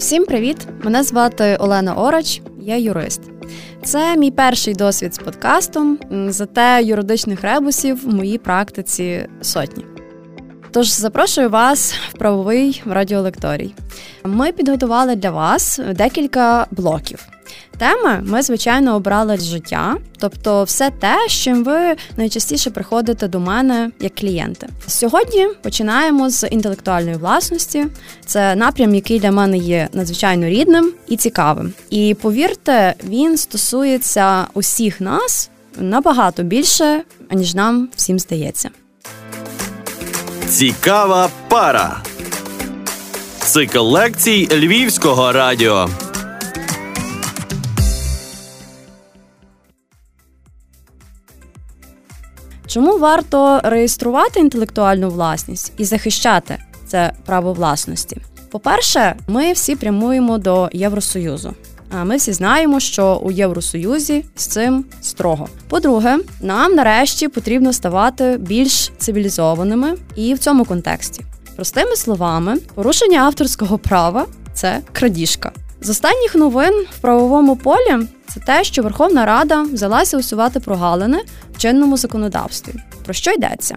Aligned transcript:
Всім 0.00 0.24
привіт! 0.24 0.56
Мене 0.82 1.02
звати 1.02 1.56
Олена 1.56 1.94
Орач, 1.94 2.42
я 2.60 2.76
юрист. 2.76 3.20
Це 3.84 4.16
мій 4.16 4.30
перший 4.30 4.74
досвід 4.74 5.14
з 5.14 5.18
подкастом, 5.18 5.98
зате 6.28 6.82
юридичних 6.82 7.42
ребусів 7.42 8.04
в 8.04 8.14
моїй 8.14 8.38
практиці 8.38 9.26
сотні. 9.40 9.84
Тож 10.70 10.90
запрошую 10.90 11.50
вас 11.50 11.94
в 12.10 12.18
правовий 12.18 12.82
радіолекторій. 12.86 13.74
Ми 14.24 14.52
підготували 14.52 15.16
для 15.16 15.30
вас 15.30 15.80
декілька 15.94 16.66
блоків. 16.70 17.26
Теми 17.78 18.20
ми, 18.24 18.42
звичайно, 18.42 18.96
обрали 18.96 19.38
з 19.38 19.44
життя, 19.44 19.96
тобто 20.18 20.64
все 20.64 20.90
те, 20.90 21.16
з 21.28 21.32
чим 21.32 21.64
ви 21.64 21.96
найчастіше 22.16 22.70
приходите 22.70 23.28
до 23.28 23.40
мене 23.40 23.90
як 24.00 24.14
клієнти. 24.14 24.68
Сьогодні 24.86 25.48
починаємо 25.62 26.30
з 26.30 26.48
інтелектуальної 26.48 27.16
власності. 27.16 27.86
Це 28.26 28.56
напрям, 28.56 28.94
який 28.94 29.20
для 29.20 29.30
мене 29.30 29.58
є 29.58 29.88
надзвичайно 29.92 30.46
рідним 30.46 30.92
і 31.08 31.16
цікавим. 31.16 31.72
І 31.90 32.16
повірте, 32.22 32.94
він 33.04 33.36
стосується 33.36 34.46
усіх 34.54 35.00
нас 35.00 35.50
набагато 35.78 36.42
більше, 36.42 37.02
аніж 37.28 37.54
нам 37.54 37.88
всім 37.96 38.18
здається. 38.18 38.70
Цікава 40.48 41.30
пара. 41.48 42.02
Цикл 43.38 43.78
лекцій 43.78 44.48
Львівського 44.52 45.32
радіо. 45.32 45.88
Чому 52.70 52.98
варто 52.98 53.60
реєструвати 53.64 54.40
інтелектуальну 54.40 55.10
власність 55.10 55.72
і 55.78 55.84
захищати 55.84 56.58
це 56.86 57.12
право 57.26 57.52
власності? 57.52 58.16
По-перше, 58.50 59.14
ми 59.28 59.52
всі 59.52 59.76
прямуємо 59.76 60.38
до 60.38 60.68
Євросоюзу. 60.72 61.54
А 61.90 62.04
ми 62.04 62.16
всі 62.16 62.32
знаємо, 62.32 62.80
що 62.80 63.20
у 63.22 63.30
Євросоюзі 63.30 64.24
з 64.36 64.46
цим 64.46 64.84
строго. 65.00 65.48
По-друге, 65.68 66.18
нам 66.40 66.74
нарешті 66.74 67.28
потрібно 67.28 67.72
ставати 67.72 68.36
більш 68.40 68.92
цивілізованими 68.98 69.94
і 70.16 70.34
в 70.34 70.38
цьому 70.38 70.64
контексті. 70.64 71.24
Простими 71.56 71.96
словами, 71.96 72.56
порушення 72.74 73.20
авторського 73.20 73.78
права 73.78 74.26
це 74.54 74.80
крадіжка. 74.92 75.52
З 75.82 75.90
останніх 75.90 76.34
новин 76.34 76.86
в 76.90 76.98
правовому 76.98 77.56
полі 77.56 78.06
це 78.28 78.40
те, 78.40 78.64
що 78.64 78.82
Верховна 78.82 79.26
Рада 79.26 79.62
взялася 79.62 80.18
усувати 80.18 80.60
прогалини 80.60 81.20
в 81.54 81.58
чинному 81.58 81.96
законодавстві. 81.96 82.74
Про 83.04 83.14
що 83.14 83.30
йдеться? 83.30 83.76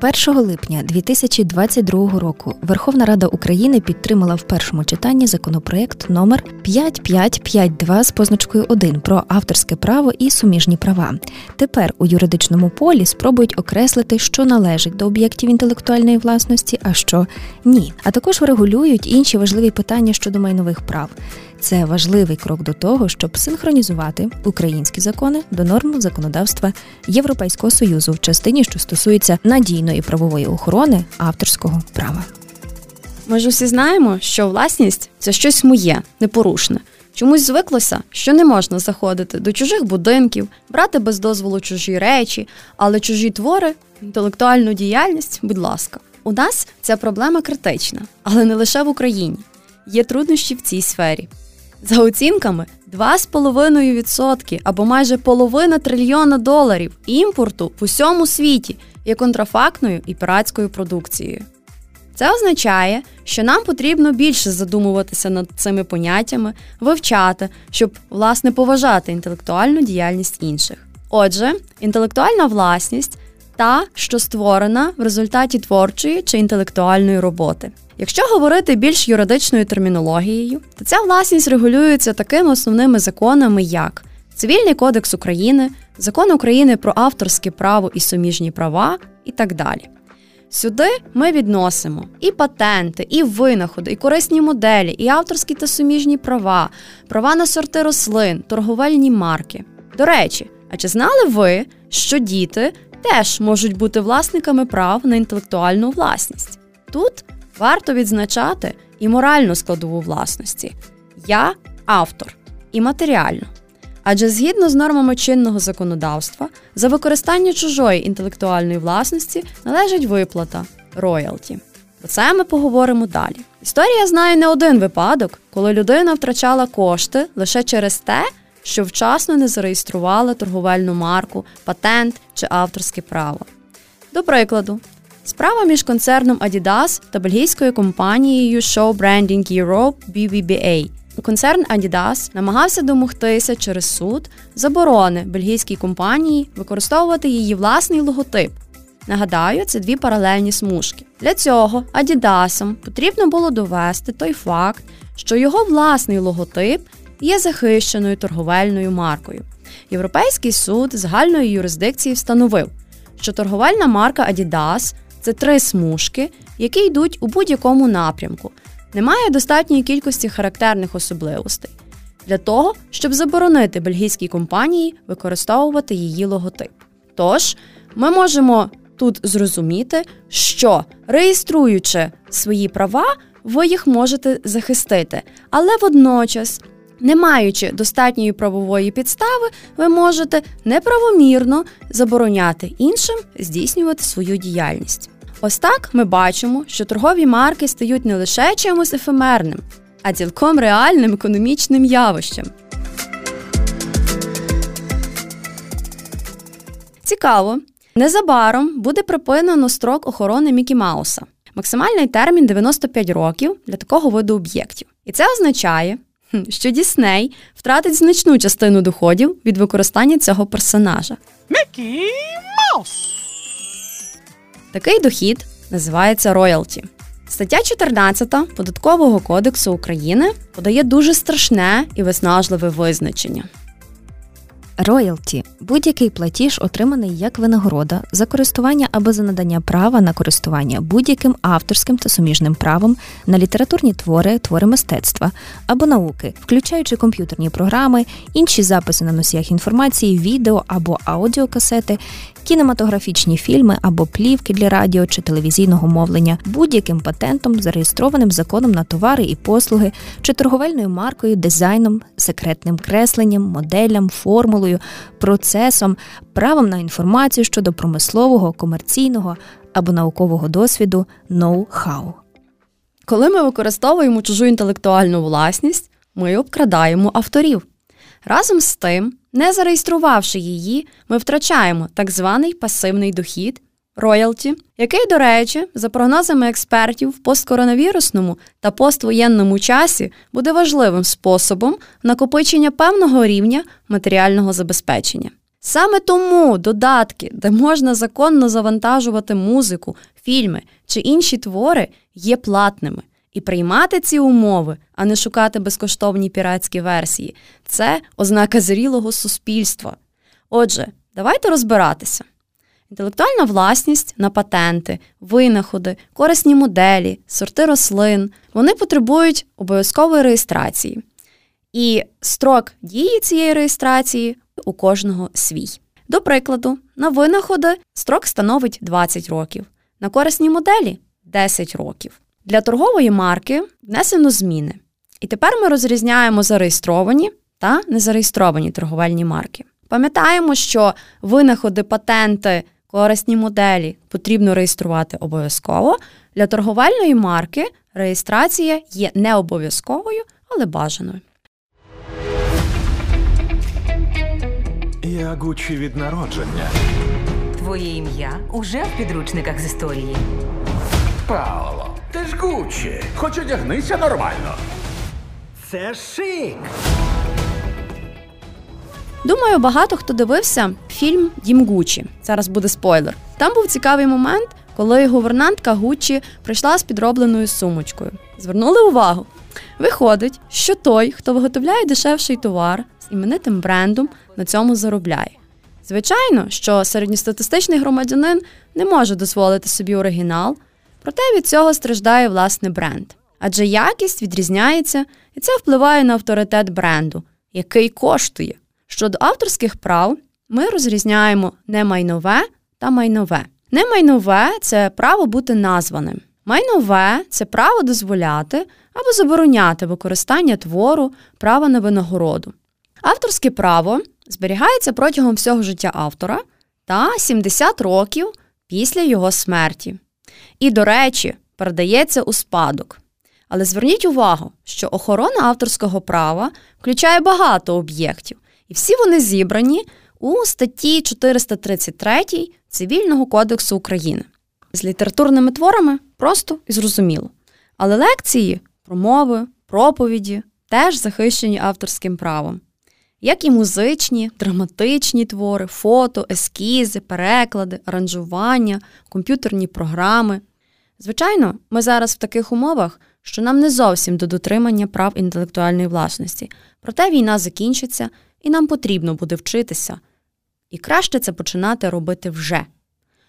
1 0.00 0.40
липня 0.40 0.82
2022 0.82 2.18
року 2.18 2.54
Верховна 2.62 3.04
Рада 3.04 3.26
України 3.26 3.80
підтримала 3.80 4.34
в 4.34 4.42
першому 4.42 4.84
читанні 4.84 5.26
законопроект 5.26 6.10
номер 6.10 6.44
5552 6.62 8.04
з 8.04 8.10
позначкою 8.10 8.64
1 8.68 9.00
про 9.00 9.22
авторське 9.28 9.76
право 9.76 10.12
і 10.18 10.30
суміжні 10.30 10.76
права. 10.76 11.14
Тепер 11.56 11.94
у 11.98 12.06
юридичному 12.06 12.70
полі 12.70 13.06
спробують 13.06 13.58
окреслити, 13.58 14.18
що 14.18 14.44
належить 14.44 14.96
до 14.96 15.06
об'єктів 15.06 15.50
інтелектуальної 15.50 16.18
власності, 16.18 16.78
а 16.82 16.92
що 16.92 17.26
ні. 17.64 17.92
А 18.02 18.10
також 18.10 18.40
врегулюють 18.40 19.06
інші 19.06 19.38
важливі 19.38 19.70
питання 19.70 20.12
щодо 20.12 20.38
майнових 20.38 20.80
прав. 20.80 21.10
Це 21.60 21.84
важливий 21.84 22.36
крок 22.36 22.62
до 22.62 22.72
того, 22.72 23.08
щоб 23.08 23.38
синхронізувати 23.38 24.28
українські 24.44 25.00
закони 25.00 25.42
до 25.50 25.64
норм 25.64 26.00
законодавства 26.00 26.72
Європейського 27.08 27.70
союзу 27.70 28.12
в 28.12 28.18
частині, 28.18 28.64
що 28.64 28.78
стосується 28.78 29.38
надійної 29.44 30.02
правової 30.02 30.46
охорони 30.46 31.04
авторського 31.18 31.82
права. 31.92 32.24
Ми 33.26 33.40
ж 33.40 33.48
усі 33.48 33.66
знаємо, 33.66 34.18
що 34.20 34.48
власність 34.48 35.10
це 35.18 35.32
щось 35.32 35.64
моє, 35.64 36.02
непорушне. 36.20 36.80
Чомусь 37.14 37.46
звиклося, 37.46 38.02
що 38.10 38.32
не 38.32 38.44
можна 38.44 38.78
заходити 38.78 39.40
до 39.40 39.52
чужих 39.52 39.84
будинків, 39.84 40.48
брати 40.68 40.98
без 40.98 41.18
дозволу 41.18 41.60
чужі 41.60 41.98
речі, 41.98 42.48
але 42.76 43.00
чужі 43.00 43.30
твори, 43.30 43.74
інтелектуальну 44.02 44.72
діяльність, 44.74 45.38
будь 45.42 45.58
ласка, 45.58 46.00
у 46.24 46.32
нас 46.32 46.68
ця 46.80 46.96
проблема 46.96 47.42
критична, 47.42 48.02
але 48.22 48.44
не 48.44 48.54
лише 48.54 48.82
в 48.82 48.88
Україні. 48.88 49.38
Є 49.86 50.04
труднощі 50.04 50.54
в 50.54 50.60
цій 50.60 50.82
сфері. 50.82 51.28
За 51.82 52.02
оцінками, 52.02 52.66
2,5% 52.92 54.60
або 54.64 54.84
майже 54.84 55.18
половина 55.18 55.78
трильйона 55.78 56.38
доларів 56.38 56.92
імпорту 57.06 57.72
в 57.80 57.84
усьому 57.84 58.26
світі 58.26 58.76
є 59.04 59.14
контрафактною 59.14 60.00
і 60.06 60.14
піратською 60.14 60.68
продукцією. 60.68 61.44
Це 62.14 62.34
означає, 62.34 63.02
що 63.24 63.42
нам 63.42 63.64
потрібно 63.64 64.12
більше 64.12 64.50
задумуватися 64.50 65.30
над 65.30 65.48
цими 65.56 65.84
поняттями, 65.84 66.52
вивчати, 66.80 67.48
щоб 67.70 67.98
власне 68.10 68.52
поважати 68.52 69.12
інтелектуальну 69.12 69.82
діяльність 69.82 70.36
інших. 70.40 70.78
Отже, 71.10 71.54
інтелектуальна 71.80 72.46
власність 72.46 73.18
та, 73.56 73.84
що 73.94 74.18
створена 74.18 74.92
в 74.96 75.02
результаті 75.02 75.58
творчої 75.58 76.22
чи 76.22 76.38
інтелектуальної 76.38 77.20
роботи. 77.20 77.70
Якщо 77.98 78.22
говорити 78.22 78.74
більш 78.74 79.08
юридичною 79.08 79.64
термінологією, 79.64 80.60
то 80.78 80.84
ця 80.84 81.00
власність 81.00 81.48
регулюється 81.48 82.12
такими 82.12 82.50
основними 82.50 82.98
законами, 82.98 83.62
як 83.62 84.02
Цивільний 84.36 84.74
кодекс 84.74 85.14
України, 85.14 85.70
Закон 85.98 86.30
України 86.30 86.76
про 86.76 86.92
авторське 86.96 87.50
право 87.50 87.90
і 87.94 88.00
суміжні 88.00 88.50
права 88.50 88.98
і 89.24 89.32
так 89.32 89.54
далі. 89.54 89.88
Сюди 90.50 90.88
ми 91.14 91.32
відносимо 91.32 92.08
і 92.20 92.30
патенти, 92.30 93.06
і 93.10 93.22
винаходи, 93.22 93.92
і 93.92 93.96
корисні 93.96 94.40
моделі, 94.40 94.90
і 94.90 95.08
авторські 95.08 95.54
та 95.54 95.66
суміжні 95.66 96.16
права, 96.16 96.70
права 97.08 97.34
на 97.34 97.46
сорти 97.46 97.82
рослин, 97.82 98.44
торговельні 98.48 99.10
марки. 99.10 99.64
До 99.98 100.04
речі, 100.04 100.50
а 100.70 100.76
чи 100.76 100.88
знали 100.88 101.28
ви, 101.28 101.66
що 101.88 102.18
діти 102.18 102.72
теж 103.02 103.40
можуть 103.40 103.76
бути 103.76 104.00
власниками 104.00 104.66
прав 104.66 105.06
на 105.06 105.16
інтелектуальну 105.16 105.90
власність? 105.90 106.58
Тут 106.92 107.24
варто 107.58 107.94
відзначати 107.94 108.74
і 108.98 109.08
моральну 109.08 109.54
складову 109.54 110.00
власності 110.00 110.74
я 111.26 111.54
автор 111.86 112.36
і 112.72 112.80
матеріальну. 112.80 113.42
Адже 114.02 114.28
згідно 114.28 114.68
з 114.68 114.74
нормами 114.74 115.16
чинного 115.16 115.58
законодавства, 115.58 116.48
за 116.74 116.88
використання 116.88 117.52
чужої 117.52 118.06
інтелектуальної 118.06 118.78
власності 118.78 119.44
належить 119.64 120.04
виплата 120.04 120.64
роялті. 120.96 121.58
Про 122.00 122.08
це 122.08 122.34
ми 122.34 122.44
поговоримо 122.44 123.06
далі. 123.06 123.36
Історія 123.62 124.06
знає 124.06 124.36
не 124.36 124.48
один 124.48 124.78
випадок, 124.78 125.40
коли 125.54 125.72
людина 125.72 126.14
втрачала 126.14 126.66
кошти 126.66 127.26
лише 127.36 127.62
через 127.62 127.98
те, 127.98 128.22
що 128.66 128.84
вчасно 128.84 129.36
не 129.36 129.48
зареєструвала 129.48 130.34
торговельну 130.34 130.94
марку, 130.94 131.44
патент 131.64 132.20
чи 132.34 132.46
авторське 132.50 133.02
право. 133.02 133.38
До 134.12 134.22
прикладу, 134.22 134.80
Справа 135.24 135.64
між 135.64 135.82
концерном 135.82 136.36
Adidas 136.36 137.02
та 137.10 137.18
бельгійською 137.18 137.72
компанією 137.72 138.60
Show 138.60 138.96
Branding 138.96 139.52
Europe 139.52 139.94
BBBA. 140.08 140.90
Концерн 141.22 141.62
Adidas 141.62 142.30
намагався 142.34 142.82
домогтися 142.82 143.56
через 143.56 143.84
суд 143.84 144.30
заборони 144.54 145.24
бельгійській 145.26 145.76
компанії 145.76 146.50
використовувати 146.56 147.28
її 147.28 147.54
власний 147.54 148.00
логотип. 148.00 148.52
Нагадаю, 149.06 149.64
це 149.64 149.80
дві 149.80 149.96
паралельні 149.96 150.52
смужки. 150.52 151.04
Для 151.20 151.34
цього 151.34 151.84
Адідасам 151.92 152.74
потрібно 152.74 153.26
було 153.26 153.50
довести 153.50 154.12
той 154.12 154.32
факт, 154.32 154.84
що 155.16 155.36
його 155.36 155.64
власний 155.64 156.18
логотип 156.18 156.80
є 157.20 157.38
захищеною 157.38 158.16
торговельною 158.16 158.90
маркою. 158.90 159.42
Європейський 159.90 160.52
суд 160.52 160.90
загальної 160.94 161.50
юрисдикції 161.50 162.14
встановив, 162.14 162.68
що 163.20 163.32
торговельна 163.32 163.86
марка 163.86 164.26
Adidas– 164.30 164.94
це 165.20 165.32
три 165.32 165.60
смужки, 165.60 166.30
які 166.58 166.80
йдуть 166.86 167.18
у 167.20 167.26
будь-якому 167.26 167.88
напрямку. 167.88 168.50
Немає 168.94 169.30
достатньої 169.30 169.82
кількості 169.82 170.28
характерних 170.28 170.94
особливостей 170.94 171.70
для 172.26 172.38
того, 172.38 172.74
щоб 172.90 173.14
заборонити 173.14 173.80
бельгійській 173.80 174.28
компанії 174.28 174.94
використовувати 175.06 175.94
її 175.94 176.24
логотип. 176.24 176.70
Тож, 177.14 177.56
ми 177.94 178.10
можемо 178.10 178.70
тут 178.96 179.20
зрозуміти, 179.22 180.02
що 180.28 180.84
реєструючи 181.06 182.12
свої 182.30 182.68
права, 182.68 183.16
ви 183.44 183.66
їх 183.66 183.86
можете 183.86 184.40
захистити, 184.44 185.22
але 185.50 185.76
водночас. 185.82 186.60
Не 187.00 187.16
маючи 187.16 187.70
достатньої 187.72 188.32
правової 188.32 188.90
підстави, 188.90 189.50
ви 189.76 189.88
можете 189.88 190.42
неправомірно 190.64 191.64
забороняти 191.90 192.72
іншим 192.78 193.16
здійснювати 193.38 194.04
свою 194.04 194.36
діяльність. 194.36 195.10
Ось 195.40 195.58
так 195.58 195.90
ми 195.92 196.04
бачимо, 196.04 196.64
що 196.68 196.84
торгові 196.84 197.26
марки 197.26 197.68
стають 197.68 198.04
не 198.04 198.16
лише 198.16 198.54
чимось 198.54 198.94
ефемерним, 198.94 199.58
а 200.02 200.12
цілком 200.12 200.58
реальним 200.58 201.12
економічним 201.12 201.84
явищем. 201.84 202.46
Цікаво. 207.04 207.60
Незабаром 207.94 208.80
буде 208.80 209.02
припинено 209.02 209.68
строк 209.68 210.06
охорони 210.06 210.52
Мікі 210.52 210.74
Мауса. 210.74 211.22
Максимальний 211.54 212.06
термін 212.06 212.46
95 212.46 213.10
років 213.10 213.56
для 213.66 213.76
такого 213.76 214.10
виду 214.10 214.34
об'єктів. 214.34 214.88
І 215.04 215.12
це 215.12 215.32
означає, 215.32 215.98
що 216.48 216.70
Дісней 216.70 217.32
втратить 217.54 217.94
значну 217.94 218.38
частину 218.38 218.82
доходів 218.82 219.36
від 219.44 219.56
використання 219.56 220.18
цього 220.18 220.46
персонажа. 220.46 221.16
Мікі 221.48 222.00
Маус! 222.74 223.08
Такий 224.72 225.00
дохід 225.00 225.46
називається 225.70 226.34
роялті. 226.34 226.84
Стаття 227.28 227.62
14 227.62 228.34
Податкового 228.56 229.20
кодексу 229.20 229.72
України 229.72 230.32
подає 230.54 230.82
дуже 230.82 231.14
страшне 231.14 231.84
і 231.94 232.02
виснажливе 232.02 232.68
визначення. 232.68 233.44
Роялті. 234.78 235.44
Будь-який 235.60 236.10
платіж, 236.10 236.58
отриманий 236.62 237.18
як 237.18 237.38
винагорода 237.38 238.02
за 238.12 238.26
користування 238.26 238.88
або 238.92 239.12
за 239.12 239.22
надання 239.22 239.60
права 239.60 240.00
на 240.00 240.12
користування 240.12 240.80
будь-яким 240.80 241.36
авторським 241.42 241.98
та 241.98 242.08
суміжним 242.08 242.54
правом 242.54 242.96
на 243.26 243.38
літературні 243.38 243.92
твори, 243.92 244.38
твори 244.38 244.66
мистецтва 244.66 245.30
або 245.66 245.86
науки, 245.86 246.34
включаючи 246.40 246.96
комп'ютерні 246.96 247.50
програми, 247.50 248.06
інші 248.34 248.62
записи 248.62 249.04
на 249.04 249.12
носіях 249.12 249.50
інформації, 249.50 250.18
відео 250.18 250.64
або 250.66 250.98
аудіокасети, 251.04 251.98
кінематографічні 252.46 253.36
фільми 253.36 253.78
або 253.82 254.06
плівки 254.06 254.52
для 254.54 254.68
радіо 254.68 255.06
чи 255.06 255.22
телевізійного 255.22 255.88
мовлення, 255.88 256.38
будь-яким 256.44 257.00
патентом, 257.00 257.62
зареєстрованим 257.62 258.30
законом 258.30 258.72
на 258.72 258.84
товари 258.84 259.24
і 259.24 259.36
послуги, 259.36 259.92
чи 260.22 260.32
торговельною 260.32 260.88
маркою, 260.88 261.36
дизайном, 261.36 262.00
секретним 262.16 262.78
кресленням, 262.78 263.42
моделям, 263.42 264.08
формулою, 264.08 264.78
процесом, 265.18 265.96
правом 266.32 266.68
на 266.68 266.78
інформацію 266.78 267.44
щодо 267.44 267.72
промислового, 267.72 268.52
комерційного 268.52 269.36
або 269.72 269.92
наукового 269.92 270.48
досвіду 270.48 271.06
ноу-хау. 271.30 272.12
Коли 273.04 273.28
ми 273.28 273.42
використовуємо 273.42 274.22
чужу 274.22 274.44
інтелектуальну 274.44 275.22
власність, 275.22 275.90
ми 276.14 276.36
обкрадаємо 276.36 277.10
авторів. 277.14 277.66
Разом 278.24 278.60
з 278.60 278.76
тим, 278.76 279.12
не 279.36 279.52
зареєструвавши 279.52 280.38
її, 280.38 280.86
ми 281.08 281.18
втрачаємо 281.18 281.88
так 281.94 282.10
званий 282.10 282.54
пасивний 282.54 283.12
дохід 283.12 283.60
роялті, 283.96 284.54
який, 284.78 285.06
до 285.10 285.18
речі, 285.18 285.68
за 285.74 285.88
прогнозами 285.88 286.48
експертів 286.48 287.08
в 287.10 287.18
посткоронавірусному 287.18 288.38
та 288.60 288.70
поствоєнному 288.70 289.58
часі 289.58 290.12
буде 290.32 290.52
важливим 290.52 291.04
способом 291.04 291.76
накопичення 292.02 292.70
певного 292.70 293.26
рівня 293.26 293.64
матеріального 293.88 294.52
забезпечення. 294.52 295.30
Саме 295.60 296.00
тому 296.00 296.58
додатки, 296.58 297.30
де 297.32 297.50
можна 297.50 297.94
законно 297.94 298.48
завантажувати 298.48 299.34
музику, 299.34 299.96
фільми 300.22 300.62
чи 300.86 301.00
інші 301.00 301.36
твори, 301.36 301.88
є 302.14 302.36
платними. 302.36 303.02
І 303.36 303.40
приймати 303.40 304.00
ці 304.00 304.18
умови, 304.18 304.76
а 304.94 305.04
не 305.04 305.16
шукати 305.16 305.58
безкоштовні 305.58 306.30
піратські 306.30 306.80
версії 306.80 307.34
це 307.66 308.00
ознака 308.16 308.60
зрілого 308.60 309.12
суспільства. 309.12 309.96
Отже, 310.50 310.86
давайте 311.14 311.50
розбиратися. 311.50 312.24
Інтелектуальна 312.90 313.44
власність 313.44 314.14
на 314.18 314.30
патенти, 314.30 314.98
винаходи, 315.20 315.96
корисні 316.12 316.54
моделі, 316.54 317.20
сорти 317.26 317.66
рослин 317.66 318.30
вони 318.54 318.74
потребують 318.74 319.46
обов'язкової 319.56 320.22
реєстрації. 320.22 321.02
І 321.72 322.02
строк 322.20 322.72
дії 322.82 323.20
цієї 323.20 323.52
реєстрації 323.52 324.36
у 324.64 324.72
кожного 324.72 325.30
свій. 325.34 325.80
До 326.08 326.20
прикладу, 326.20 326.78
на 326.96 327.08
винаходи 327.08 327.76
строк 327.94 328.26
становить 328.26 328.78
20 328.82 329.28
років, 329.28 329.66
на 330.00 330.08
корисні 330.08 330.50
моделі 330.50 330.98
10 331.24 331.76
років. 331.76 332.20
Для 332.46 332.60
торгової 332.60 333.10
марки 333.10 333.62
внесено 333.82 334.30
зміни. 334.30 334.74
І 335.20 335.26
тепер 335.26 335.52
ми 335.62 335.68
розрізняємо 335.68 336.42
зареєстровані 336.42 337.30
та 337.58 337.80
незареєстровані 337.88 338.70
торговельні 338.70 339.24
марки. 339.24 339.64
Пам'ятаємо, 339.88 340.54
що 340.54 340.94
винаходи, 341.22 341.82
патенти, 341.82 342.62
корисні 342.86 343.36
моделі 343.36 343.96
потрібно 344.08 344.54
реєструвати 344.54 345.16
обов'язково. 345.20 345.96
Для 346.36 346.46
торговельної 346.46 347.14
марки 347.14 347.64
реєстрація 347.94 348.80
є 348.90 349.10
не 349.14 349.34
обов'язковою, 349.34 350.22
але 350.48 350.66
бажаною. 350.66 351.20
Я 355.02 355.34
Гуччі 355.34 355.76
від 355.76 355.96
народження. 355.96 356.70
Твоє 357.58 357.96
ім'я 357.96 358.40
уже 358.52 358.82
в 358.82 358.98
підручниках 358.98 359.60
з 359.60 359.66
історії. 359.66 360.16
Пауло, 361.28 361.96
ти 362.16 362.26
ж 362.26 362.36
Гуччі. 362.36 363.02
Хоч 363.16 363.38
одягнися 363.38 363.96
нормально. 363.96 364.54
Це 365.70 365.94
шик. 365.94 366.56
Думаю, 369.24 369.58
багато 369.58 369.96
хто 369.96 370.12
дивився 370.12 370.70
фільм 370.88 371.30
Дім 371.44 371.66
Гучі. 371.66 372.04
Зараз 372.22 372.48
буде 372.48 372.68
спойлер. 372.68 373.16
Там 373.38 373.54
був 373.54 373.66
цікавий 373.66 374.06
момент, 374.06 374.48
коли 374.76 375.06
гувернантка 375.06 375.74
Гуччі 375.74 376.22
прийшла 376.42 376.78
з 376.78 376.82
підробленою 376.82 377.46
сумочкою. 377.46 378.10
Звернули 378.38 378.82
увагу. 378.82 379.26
Виходить, 379.78 380.40
що 380.48 380.74
той, 380.74 381.12
хто 381.12 381.34
виготовляє 381.34 381.84
дешевший 381.84 382.36
товар 382.36 382.84
з 383.00 383.12
іменитим 383.12 383.60
брендом, 383.60 384.08
на 384.36 384.44
цьому 384.44 384.76
заробляє. 384.76 385.30
Звичайно, 385.84 386.46
що 386.48 386.84
середньостатистичний 386.84 387.78
громадянин 387.78 388.40
не 388.74 388.84
може 388.84 389.14
дозволити 389.14 389.68
собі 389.68 389.94
оригінал, 389.94 390.56
проте 391.02 391.22
від 391.36 391.46
цього 391.46 391.74
страждає 391.74 392.28
власне 392.28 392.70
бренд. 392.70 393.06
Адже 393.38 393.66
якість 393.66 394.22
відрізняється, 394.22 395.04
і 395.34 395.40
це 395.40 395.56
впливає 395.56 396.04
на 396.04 396.12
авторитет 396.12 396.70
бренду, 396.70 397.22
який 397.52 397.88
коштує. 397.88 398.54
Щодо 398.86 399.18
авторських 399.20 399.76
прав, 399.76 400.18
ми 400.48 400.66
розрізняємо 400.66 401.52
немайнове 401.66 402.42
та 402.78 402.90
майнове. 402.90 403.44
Немайнове 403.70 404.50
це 404.60 404.90
право 404.90 405.26
бути 405.26 405.54
названим. 405.54 406.20
Майнове 406.44 407.24
це 407.30 407.44
право 407.44 407.82
дозволяти 407.82 408.66
або 408.94 409.12
забороняти 409.16 409.86
використання 409.86 410.56
твору, 410.56 411.12
права 411.38 411.68
на 411.68 411.80
винагороду. 411.80 412.52
Авторське 413.02 413.50
право 413.50 414.00
зберігається 414.26 414.92
протягом 414.92 415.34
всього 415.34 415.62
життя 415.62 415.90
автора 415.94 416.40
та 416.84 417.10
70 417.18 417.80
років 417.80 418.32
після 418.66 419.02
його 419.02 419.32
смерті. 419.32 419.98
І, 420.58 420.70
до 420.70 420.84
речі, 420.84 421.34
передається 421.56 422.22
у 422.22 422.32
спадок. 422.32 422.98
Але 423.48 423.64
зверніть 423.64 424.04
увагу, 424.04 424.52
що 424.64 424.88
охорона 424.92 425.40
авторського 425.42 426.00
права 426.00 426.50
включає 426.80 427.20
багато 427.20 427.76
об'єктів, 427.76 428.38
і 428.68 428.74
всі 428.74 428.96
вони 428.96 429.20
зібрані 429.20 429.84
у 430.20 430.44
статті 430.44 431.00
433 431.02 432.24
Цивільного 432.68 433.26
кодексу 433.26 433.76
України. 433.76 434.24
З 434.72 434.84
літературними 434.84 435.50
творами 435.50 435.98
просто 436.16 436.58
і 436.66 436.72
зрозуміло. 436.72 437.30
Але 437.76 437.96
лекції, 437.96 438.60
промови, 438.84 439.46
проповіді 439.66 440.42
теж 440.68 440.94
захищені 440.94 441.58
авторським 441.58 442.16
правом, 442.16 442.60
як 443.20 443.44
і 443.44 443.50
музичні, 443.50 444.30
драматичні 444.38 445.24
твори, 445.24 445.66
фото, 445.66 446.26
ескізи, 446.30 447.00
переклади, 447.00 447.80
аранжування, 447.84 448.80
комп'ютерні 449.08 449.66
програми. 449.66 450.40
Звичайно, 450.98 451.54
ми 451.70 451.82
зараз 451.82 452.14
в 452.14 452.16
таких 452.16 452.52
умовах, 452.52 453.00
що 453.22 453.42
нам 453.42 453.60
не 453.60 453.70
зовсім 453.70 454.16
до 454.16 454.26
дотримання 454.26 454.86
прав 454.86 455.12
інтелектуальної 455.16 455.86
власності, 455.86 456.50
проте 456.80 457.10
війна 457.10 457.38
закінчиться 457.38 458.10
і 458.42 458.50
нам 458.50 458.66
потрібно 458.66 459.14
буде 459.14 459.34
вчитися. 459.34 460.00
І 460.70 460.78
краще 460.78 461.18
це 461.18 461.32
починати 461.32 461.90
робити 461.90 462.30
вже. 462.30 462.66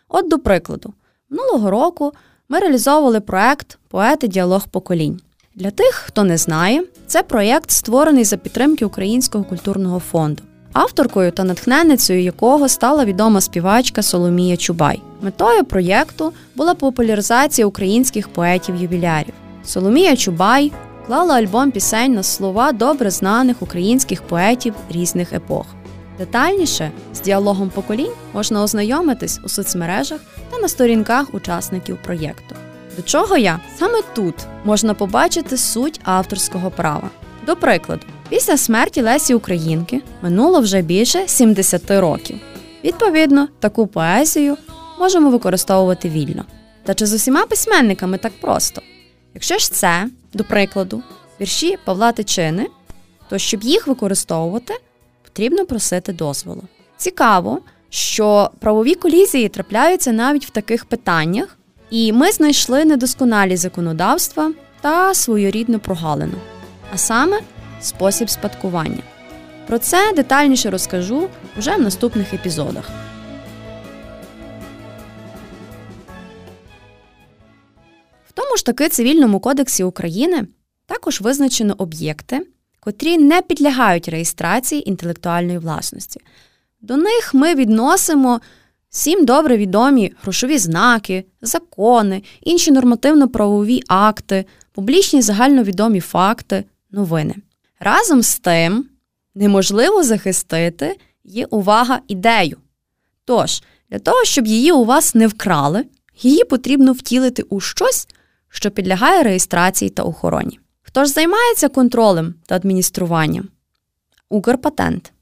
От 0.09 0.29
до 0.29 0.39
прикладу, 0.39 0.93
минулого 1.29 1.71
року 1.71 2.11
ми 2.49 2.59
реалізовували 2.59 3.19
проект 3.19 3.77
Поети 3.87 4.27
діалог 4.27 4.67
поколінь. 4.67 5.21
Для 5.55 5.71
тих, 5.71 5.93
хто 5.95 6.23
не 6.23 6.37
знає, 6.37 6.83
це 7.07 7.23
проєкт 7.23 7.71
створений 7.71 8.23
за 8.23 8.37
підтримки 8.37 8.85
Українського 8.85 9.43
культурного 9.43 9.99
фонду, 9.99 10.43
авторкою 10.77 11.31
та 11.31 11.43
натхненницею 11.43 12.21
якого 12.23 12.69
стала 12.69 13.05
відома 13.05 13.41
співачка 13.41 14.01
Соломія 14.01 14.57
Чубай. 14.57 15.01
Метою 15.21 15.65
проєкту 15.65 16.33
була 16.55 16.73
популяризація 16.73 17.67
українських 17.67 18.29
поетів-ювілярів. 18.29 19.33
Соломія 19.65 20.15
Чубай 20.15 20.71
клала 21.07 21.35
альбом 21.35 21.71
пісень 21.71 22.13
на 22.13 22.23
слова 22.23 22.71
добре 22.71 23.09
знаних 23.09 23.61
українських 23.61 24.21
поетів 24.21 24.73
різних 24.89 25.33
епох. 25.33 25.65
Детальніше 26.17 26.91
з 27.13 27.21
діалогом 27.21 27.69
поколінь 27.69 28.13
можна 28.33 28.63
ознайомитись 28.63 29.39
у 29.45 29.49
соцмережах 29.49 30.19
та 30.51 30.57
на 30.57 30.67
сторінках 30.67 31.33
учасників 31.33 31.97
проєкту. 32.03 32.55
До 32.95 33.01
чого 33.01 33.37
я 33.37 33.59
саме 33.79 33.99
тут 34.15 34.35
можна 34.65 34.93
побачити 34.93 35.57
суть 35.57 36.01
авторського 36.03 36.71
права. 36.71 37.09
До 37.45 37.55
прикладу, 37.55 38.01
після 38.29 38.57
смерті 38.57 39.01
Лесі 39.01 39.33
Українки 39.33 40.01
минуло 40.21 40.59
вже 40.59 40.81
більше 40.81 41.27
70 41.27 41.91
років. 41.91 42.39
Відповідно, 42.83 43.47
таку 43.59 43.87
поезію 43.87 44.57
можемо 44.99 45.29
використовувати 45.29 46.09
вільно. 46.09 46.45
Та 46.83 46.93
чи 46.93 47.05
з 47.05 47.13
усіма 47.13 47.45
письменниками 47.45 48.17
так 48.17 48.33
просто? 48.41 48.81
Якщо 49.33 49.57
ж 49.57 49.71
це, 49.71 50.09
до 50.33 50.43
прикладу, 50.43 51.03
вірші 51.41 51.77
Павла 51.85 52.11
Тичини, 52.11 52.67
то 53.29 53.37
щоб 53.37 53.63
їх 53.63 53.87
використовувати, 53.87 54.73
потрібно 55.23 55.65
просити 55.65 56.13
дозволу. 56.13 56.63
Цікаво, 56.97 57.59
що 57.89 58.51
правові 58.59 58.95
колізії 58.95 59.49
трапляються 59.49 60.11
навіть 60.11 60.45
в 60.45 60.49
таких 60.49 60.85
питаннях, 60.85 61.57
і 61.89 62.13
ми 62.13 62.31
знайшли 62.31 62.85
недосконалі 62.85 63.57
законодавства 63.57 64.51
та 64.81 65.13
своєрідну 65.13 65.79
прогалину, 65.79 66.37
а 66.93 66.97
саме 66.97 67.39
спосіб 67.81 68.29
спадкування. 68.29 69.03
Про 69.67 69.79
це 69.79 70.13
детальніше 70.15 70.69
розкажу 70.69 71.29
вже 71.57 71.75
в 71.75 71.81
наступних 71.81 72.33
епізодах. 72.33 72.89
В 78.27 78.31
тому 78.33 78.57
ж 78.57 78.65
таки 78.65 78.89
Цивільному 78.89 79.39
кодексі 79.39 79.83
України 79.83 80.47
також 80.85 81.21
визначено 81.21 81.75
об'єкти, 81.77 82.47
котрі 82.79 83.17
не 83.17 83.41
підлягають 83.41 84.09
реєстрації 84.09 84.89
інтелектуальної 84.89 85.57
власності. 85.57 86.19
До 86.81 86.97
них 86.97 87.33
ми 87.33 87.55
відносимо 87.55 88.41
всім 88.89 89.25
добре 89.25 89.57
відомі 89.57 90.13
грошові 90.21 90.57
знаки, 90.57 91.25
закони, 91.41 92.23
інші 92.41 92.71
нормативно-правові 92.71 93.83
акти, 93.87 94.45
публічні 94.71 95.21
загальновідомі 95.21 95.99
факти, 95.99 96.63
новини. 96.91 97.35
Разом 97.79 98.21
з 98.21 98.39
тим, 98.39 98.85
неможливо 99.35 100.03
захистити 100.03 100.97
є 101.23 101.45
увага 101.45 101.99
ідею. 102.07 102.57
Тож, 103.25 103.63
для 103.89 103.99
того, 103.99 104.23
щоб 104.23 104.47
її 104.47 104.71
у 104.71 104.85
вас 104.85 105.15
не 105.15 105.27
вкрали, 105.27 105.85
її 106.21 106.43
потрібно 106.43 106.93
втілити 106.93 107.41
у 107.41 107.59
щось, 107.59 108.07
що 108.49 108.71
підлягає 108.71 109.23
реєстрації 109.23 109.89
та 109.89 110.03
охороні. 110.03 110.59
Хто 110.81 111.05
ж 111.05 111.11
займається 111.11 111.69
контролем 111.69 112.33
та 112.45 112.55
адмініструванням? 112.55 113.47
Укрпатент. 114.29 115.13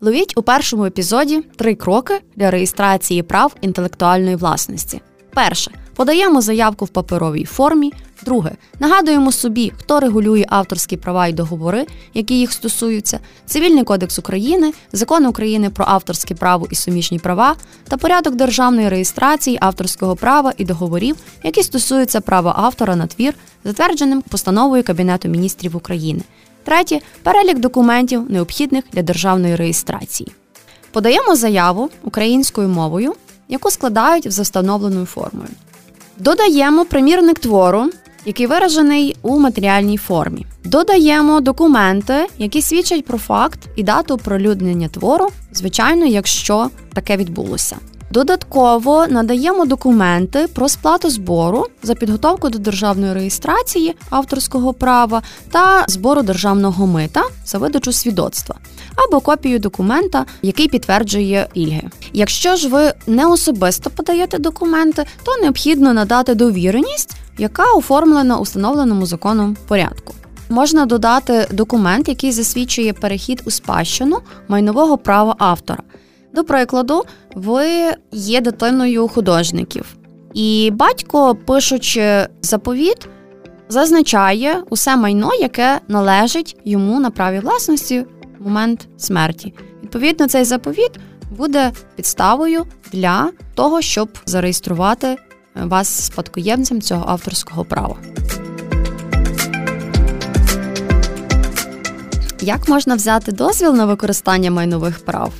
Ловіть 0.00 0.32
у 0.36 0.42
першому 0.42 0.84
епізоді 0.84 1.40
три 1.56 1.74
кроки 1.74 2.20
для 2.36 2.50
реєстрації 2.50 3.22
прав 3.22 3.56
інтелектуальної 3.60 4.36
власності. 4.36 5.00
Перше. 5.34 5.70
Подаємо 5.98 6.40
заявку 6.40 6.84
в 6.84 6.88
паперовій 6.88 7.44
формі. 7.44 7.92
Друге. 8.24 8.50
Нагадуємо 8.80 9.32
собі, 9.32 9.72
хто 9.78 10.00
регулює 10.00 10.44
авторські 10.48 10.96
права 10.96 11.26
і 11.26 11.32
договори, 11.32 11.86
які 12.14 12.38
їх 12.38 12.52
стосуються, 12.52 13.20
Цивільний 13.46 13.84
кодекс 13.84 14.18
України, 14.18 14.72
Закон 14.92 15.26
України 15.26 15.70
про 15.70 15.84
авторське 15.88 16.34
право 16.34 16.66
і 16.70 16.74
суміжні 16.74 17.18
права 17.18 17.56
та 17.88 17.96
порядок 17.96 18.34
державної 18.34 18.88
реєстрації 18.88 19.58
авторського 19.60 20.16
права 20.16 20.52
і 20.56 20.64
договорів, 20.64 21.16
які 21.42 21.62
стосуються 21.62 22.20
права 22.20 22.54
автора 22.56 22.96
на 22.96 23.06
твір, 23.06 23.34
затвердженим 23.64 24.22
постановою 24.22 24.82
Кабінету 24.82 25.28
міністрів 25.28 25.76
України. 25.76 26.22
Третє 26.64 27.00
перелік 27.22 27.58
документів, 27.58 28.30
необхідних 28.30 28.84
для 28.92 29.02
державної 29.02 29.56
реєстрації. 29.56 30.32
Подаємо 30.92 31.36
заяву 31.36 31.90
українською 32.04 32.68
мовою, 32.68 33.14
яку 33.48 33.70
складають 33.70 34.32
за 34.32 34.42
встановленою 34.42 35.06
формою. 35.06 35.48
Додаємо 36.18 36.84
примірник 36.84 37.38
твору, 37.38 37.90
який 38.24 38.46
виражений 38.46 39.16
у 39.22 39.38
матеріальній 39.38 39.96
формі. 39.96 40.46
Додаємо 40.64 41.40
документи, 41.40 42.26
які 42.38 42.62
свідчать 42.62 43.04
про 43.04 43.18
факт 43.18 43.58
і 43.76 43.82
дату 43.82 44.14
оприлюднення 44.14 44.88
твору, 44.88 45.28
звичайно, 45.52 46.04
якщо 46.06 46.70
таке 46.94 47.16
відбулося. 47.16 47.76
Додатково 48.10 49.06
надаємо 49.06 49.64
документи 49.64 50.46
про 50.54 50.68
сплату 50.68 51.10
збору 51.10 51.66
за 51.82 51.94
підготовку 51.94 52.48
до 52.48 52.58
державної 52.58 53.12
реєстрації 53.12 53.96
авторського 54.10 54.72
права 54.72 55.22
та 55.50 55.84
збору 55.88 56.22
державного 56.22 56.86
мита 56.86 57.22
за 57.46 57.58
видачу 57.58 57.92
свідоцтва 57.92 58.54
або 58.96 59.20
копію 59.20 59.58
документа, 59.58 60.26
який 60.42 60.68
підтверджує 60.68 61.48
пільги. 61.52 61.82
Якщо 62.12 62.56
ж 62.56 62.68
ви 62.68 62.92
не 63.06 63.26
особисто 63.26 63.90
подаєте 63.90 64.38
документи, 64.38 65.04
то 65.22 65.36
необхідно 65.42 65.92
надати 65.92 66.34
довіреність, 66.34 67.16
яка 67.38 67.64
оформлена 67.72 68.36
у 68.38 68.42
встановленому 68.42 69.06
законом 69.06 69.56
порядку. 69.68 70.14
Можна 70.50 70.86
додати 70.86 71.48
документ, 71.52 72.08
який 72.08 72.32
засвідчує 72.32 72.92
перехід 72.92 73.42
у 73.46 73.50
спадщину 73.50 74.18
майнового 74.48 74.98
права 74.98 75.34
автора. 75.38 75.82
До 76.34 76.44
прикладу, 76.44 77.02
ви 77.34 77.66
є 78.12 78.40
дитиною 78.40 79.08
художників, 79.08 79.96
і 80.34 80.70
батько, 80.74 81.34
пишучи 81.34 82.26
заповіт, 82.42 83.08
зазначає 83.68 84.62
усе 84.70 84.96
майно, 84.96 85.30
яке 85.40 85.80
належить 85.88 86.56
йому 86.64 87.00
на 87.00 87.10
праві 87.10 87.38
власності 87.38 88.06
в 88.38 88.44
момент 88.44 88.88
смерті. 88.96 89.54
Відповідно, 89.82 90.28
цей 90.28 90.44
заповіт 90.44 90.90
буде 91.30 91.72
підставою 91.96 92.64
для 92.92 93.30
того, 93.54 93.80
щоб 93.80 94.08
зареєструвати 94.26 95.16
вас 95.54 96.04
спадкоємцем 96.04 96.82
цього 96.82 97.04
авторського 97.08 97.64
права. 97.64 97.96
Як 102.40 102.68
можна 102.68 102.94
взяти 102.94 103.32
дозвіл 103.32 103.74
на 103.74 103.86
використання 103.86 104.50
майнових 104.50 105.04
прав? 105.04 105.32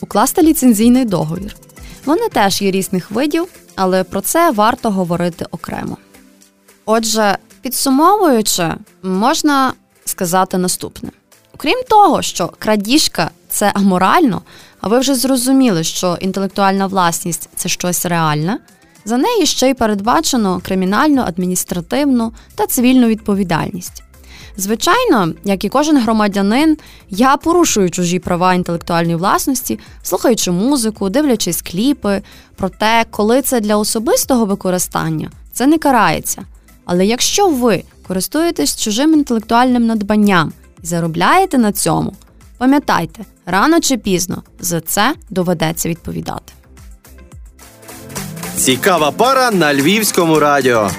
Укласти 0.00 0.42
ліцензійний 0.42 1.04
договір. 1.04 1.56
Вони 2.04 2.28
теж 2.28 2.62
є 2.62 2.70
різних 2.70 3.10
видів, 3.10 3.48
але 3.76 4.04
про 4.04 4.20
це 4.20 4.50
варто 4.50 4.90
говорити 4.90 5.46
окремо. 5.50 5.96
Отже, 6.86 7.38
підсумовуючи, 7.62 8.74
можна 9.02 9.72
сказати 10.04 10.58
наступне: 10.58 11.10
окрім 11.54 11.82
того, 11.88 12.22
що 12.22 12.50
крадіжка 12.58 13.30
це 13.48 13.72
аморально, 13.74 14.42
а 14.80 14.88
ви 14.88 14.98
вже 14.98 15.14
зрозуміли, 15.14 15.84
що 15.84 16.18
інтелектуальна 16.20 16.86
власність 16.86 17.48
це 17.56 17.68
щось 17.68 18.06
реальне, 18.06 18.58
за 19.04 19.16
неї 19.16 19.46
ще 19.46 19.70
й 19.70 19.74
передбачено 19.74 20.60
кримінальну, 20.64 21.22
адміністративну 21.22 22.32
та 22.54 22.66
цивільну 22.66 23.06
відповідальність. 23.06 24.02
Звичайно, 24.56 25.32
як 25.44 25.64
і 25.64 25.68
кожен 25.68 25.98
громадянин, 25.98 26.76
я 27.10 27.36
порушую 27.36 27.90
чужі 27.90 28.18
права 28.18 28.54
інтелектуальної 28.54 29.16
власності, 29.16 29.78
слухаючи 30.02 30.50
музику, 30.50 31.08
дивлячись 31.08 31.62
кліпи. 31.62 32.22
Проте, 32.56 33.04
коли 33.10 33.42
це 33.42 33.60
для 33.60 33.76
особистого 33.76 34.44
використання, 34.44 35.30
це 35.52 35.66
не 35.66 35.78
карається. 35.78 36.42
Але 36.84 37.06
якщо 37.06 37.48
ви 37.48 37.82
користуєтесь 38.08 38.76
чужим 38.76 39.12
інтелектуальним 39.12 39.86
надбанням 39.86 40.52
і 40.82 40.86
заробляєте 40.86 41.58
на 41.58 41.72
цьому, 41.72 42.12
пам'ятайте, 42.58 43.24
рано 43.46 43.80
чи 43.80 43.96
пізно 43.96 44.42
за 44.60 44.80
це 44.80 45.14
доведеться 45.30 45.88
відповідати. 45.88 46.52
Цікава 48.56 49.10
пара 49.10 49.50
на 49.50 49.74
львівському 49.74 50.38
радіо. 50.38 50.90